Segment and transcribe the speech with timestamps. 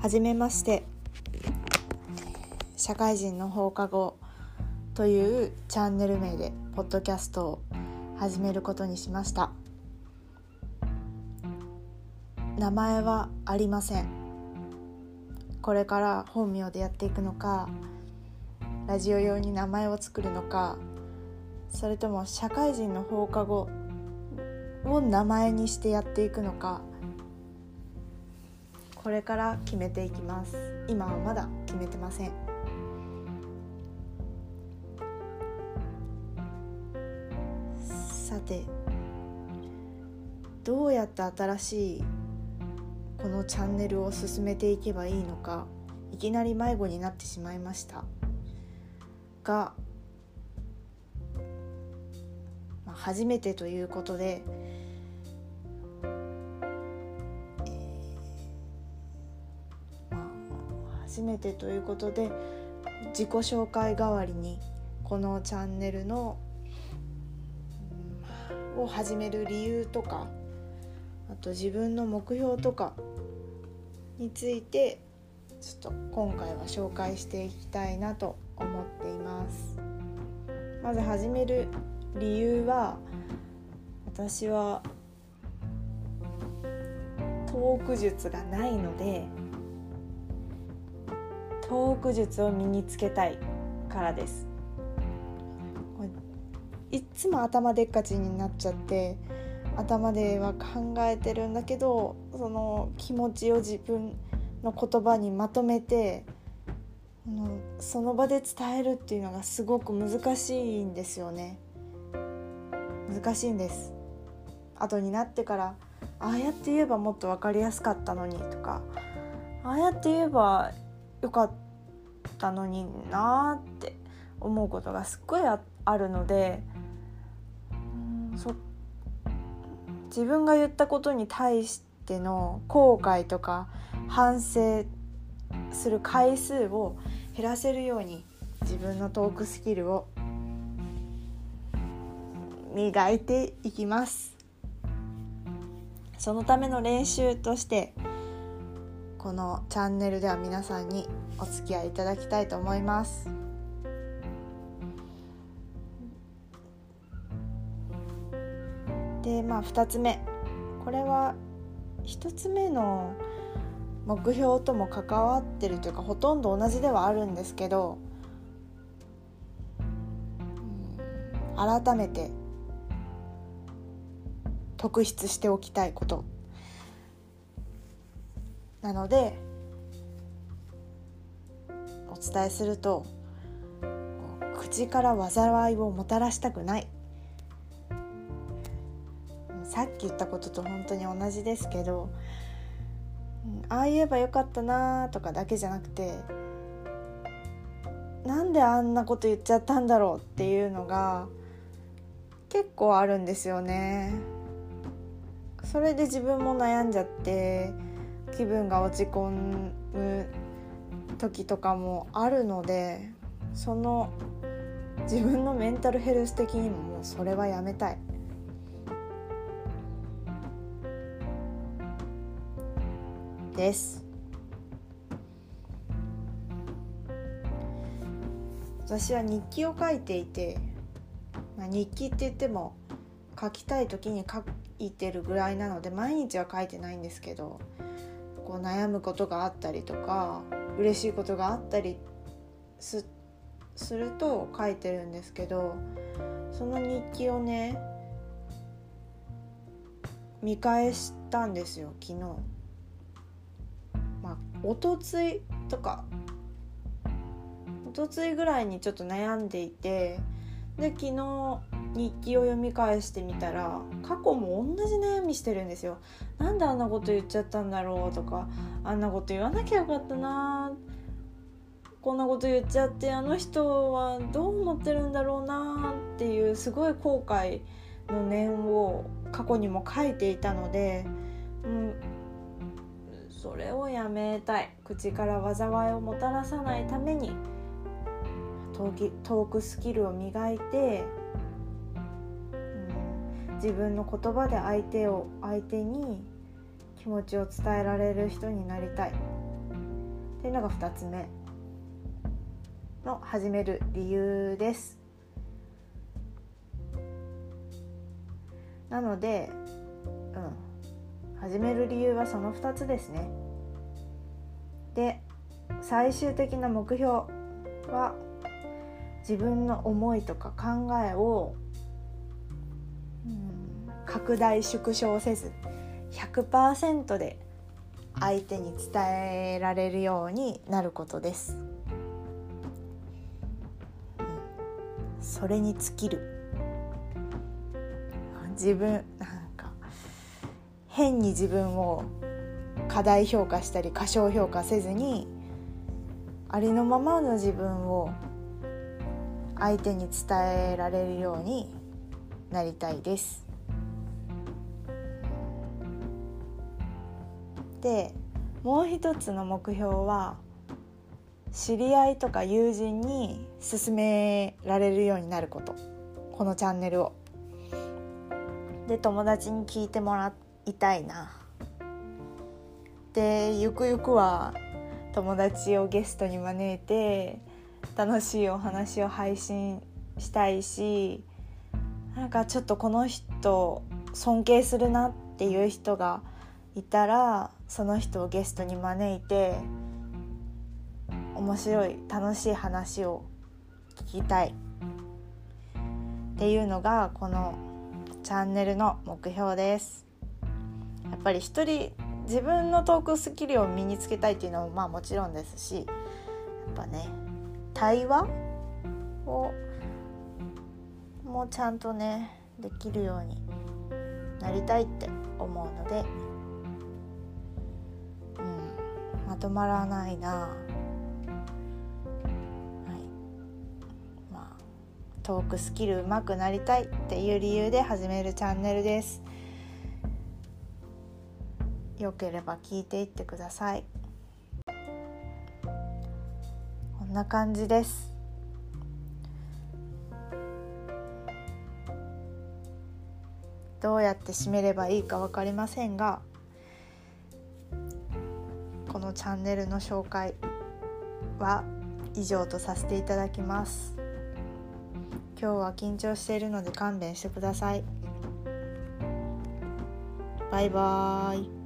[0.00, 0.82] はじめまして
[2.78, 4.16] 社会人の放課後
[4.94, 7.62] というチャンネル名でポッドキャストを
[8.16, 9.50] 始めることにしました。
[12.58, 14.08] 名前はありません。
[15.60, 17.68] これから本名でやっていくのか
[18.86, 20.78] ラジオ用に名前を作るのか
[21.68, 23.68] それとも社会人の放課後
[24.86, 26.80] を名前にしてやっていくのか
[29.02, 30.84] これから決めていきます。
[30.86, 32.32] 今はまだ決めてません。
[37.78, 38.62] さて
[40.62, 42.04] どうやって新しい
[43.18, 45.66] このチャンネルを進めていけばいいのか
[46.12, 48.04] いきなり迷子になってしまいました。
[49.42, 49.72] が、
[52.84, 54.42] まあ、初めてということで
[61.20, 62.30] 初めてということで
[63.10, 64.58] 自己紹介代わりに
[65.04, 66.38] このチャンネルの
[68.78, 70.28] を始める理由とか
[71.30, 72.94] あと自分の目標とか
[74.18, 74.98] について
[75.60, 79.78] ちょっと今回は紹介していきたいなと思っています。
[80.82, 81.68] まず始める
[82.18, 82.96] 理由は
[84.06, 84.82] 私は
[87.46, 89.26] トーク術がないので
[91.70, 93.38] トーク術を身につけたい
[93.88, 94.44] からです。
[96.90, 99.16] いつも頭でっかちになっちゃって
[99.76, 104.16] 頭では考えてるんだけどその気持ちを自分
[104.64, 106.24] の言葉にまとめて
[107.78, 111.60] その場で伝えるっていうのがすごく難しいんですよね。
[113.08, 113.92] 難しいんです。
[114.74, 115.74] 後になってから
[116.18, 118.82] ああやって言えばもっと分かりやすかったのにとか
[119.62, 120.72] ああやって言えば
[121.22, 121.50] よかっ
[122.38, 123.96] たのになって
[124.40, 125.42] 思うことがすっごい
[125.84, 126.62] あるので
[128.36, 128.54] そ
[130.06, 133.68] 自分が言ったことに対しての後悔とか
[134.08, 134.84] 反省
[135.72, 136.96] する回数を
[137.36, 138.24] 減らせるように
[138.62, 140.08] 自分のトークスキルを
[142.74, 144.36] 磨いていきます。
[146.18, 147.94] そのための練習として
[149.22, 151.06] このチャンネルでは皆さんに
[151.38, 153.28] お付き合いいただきたいと思います。
[159.22, 160.18] でまあ2つ目。
[160.86, 161.34] これは
[162.04, 163.12] 1つ目の
[164.06, 167.98] 目標とも関わってるというかほとんど同じではあるんですけど
[171.56, 172.30] 改めて
[174.78, 176.24] 特筆しておきたいこと。
[178.82, 179.34] なので
[182.08, 183.04] お伝えすると
[184.58, 186.86] 口から災いをもたらしたくない
[189.64, 192.10] さっき言ったことと本当に同じですけど
[193.68, 196.18] ああ言えばよかったなとかだけじゃなくて
[198.24, 201.26] なんであんなこと言っちゃったんだろうっていうのが
[202.48, 204.12] 結構あるんですよね。
[205.64, 207.72] それで自分も悩んじゃって
[208.36, 210.26] 気分が落ち込む
[211.18, 213.10] 時とかもあるので
[213.54, 214.10] その
[215.02, 217.98] 自分のメンタルヘルス的にももうそれはやめたい。
[223.56, 224.02] です
[228.86, 230.58] 私は日記を書いていて、
[231.58, 232.74] まあ、日記って言っても
[233.38, 234.42] 書きたい時に書
[234.78, 237.60] いてるぐらいなので毎日は書いてないんですけど
[238.50, 240.42] こう悩むことがあったりとか
[240.76, 241.98] 嬉しいことがあったり
[242.80, 243.06] す
[243.76, 245.76] すると書いてるんですけど
[246.50, 247.78] その日記をね
[250.42, 252.18] 見返したんですよ昨日。
[254.20, 256.04] まあおとついとか
[257.88, 260.18] おとついぐらいにちょっと悩んでいて
[260.76, 261.60] で昨日
[261.94, 265.98] 日記を読み返してみたら過去も同じ悩みしてるんですよ。
[266.38, 268.48] なんであんなこと言っちゃったんだろうとか
[268.84, 270.72] あんなこと言わなきゃよかったな。
[272.00, 275.94] こんなこと言っちゃってあの人はどう思ってるんだろうな。
[276.14, 277.60] っていうすごい後悔
[278.08, 281.04] の念を過去にも書いていたので、
[281.64, 281.94] うん、
[283.28, 284.70] それをやめたい。
[284.84, 287.32] 口から災いをもたらさないために
[288.72, 291.04] トークスキルを磨いて
[293.62, 296.24] 自分の言葉で相手を相手に
[296.96, 299.10] 気持ちを伝えられる人になりたい。
[299.10, 299.12] っ
[300.40, 301.28] ていうのが2つ目
[303.04, 304.98] の始める理由です。
[308.88, 309.50] なので
[310.34, 310.70] うん。
[311.40, 313.30] 始める理由はその2つですね。
[314.94, 315.20] で
[315.80, 317.06] 最終的な目標
[317.90, 318.14] は
[319.20, 321.54] 自分の思いとか考えを、
[324.10, 325.52] 拡大縮小せず
[326.10, 327.38] 100%で
[328.18, 331.56] 相手に伝えられるようになることです。
[335.20, 336.50] それに尽きる
[338.54, 339.70] 自分なんか
[340.88, 342.02] 変に自分を
[342.88, 345.28] 過大評価したり過小評価せずに
[346.48, 348.10] ありのままの自分を
[349.56, 351.72] 相手に伝えられるように
[352.50, 353.49] なりたいです。
[357.80, 358.12] で
[358.62, 360.36] もう一つの目標は
[361.52, 365.74] 知り合いとか友人に勧められるようになること
[366.32, 367.12] このチャンネルを。
[368.88, 370.32] で友達に聞いてもら
[370.66, 371.30] いたいな。
[373.12, 374.54] でゆくゆくは
[375.12, 377.40] 友達をゲストに招いて
[377.96, 379.82] 楽しいお話を配信
[380.18, 381.24] したいし
[382.14, 383.82] なんかちょっとこの人
[384.12, 386.22] 尊敬するなっていう人が
[386.76, 389.54] いたらその人をゲストに招いて
[391.36, 393.22] 面白い楽しい話を
[393.94, 394.48] 聞きたい。
[394.48, 394.52] っ
[396.36, 397.54] ていうのがこの
[398.24, 400.04] チャンネルの目標です。
[401.12, 401.92] やっぱり一人
[402.24, 405.86] 自分のトークスキルを身につけたいっていうのもまあもちろんですしやっ
[406.74, 407.06] ぱね
[407.72, 408.26] 対話
[409.26, 409.52] を
[411.24, 413.40] もうちゃんとねできるように
[414.40, 415.08] なりたいって
[415.38, 416.04] 思うので、
[419.40, 420.28] とまらないな。
[420.28, 420.48] は
[422.86, 424.30] い。
[424.30, 424.62] まあ
[425.22, 429.22] トークスキル上手くなりたいっていう理由で始めるチャンネルです。
[431.98, 433.84] よければ聞いていってください。
[436.98, 438.12] こんな感じです。
[443.80, 446.20] どうやって締めればいいか分かりませんが
[449.10, 450.34] のチャンネルの紹介
[451.40, 451.64] は
[452.14, 453.96] 以上とさせていただきます。
[455.40, 457.82] 今日は緊張しているので勘弁してください。
[460.52, 461.59] バイバーイ。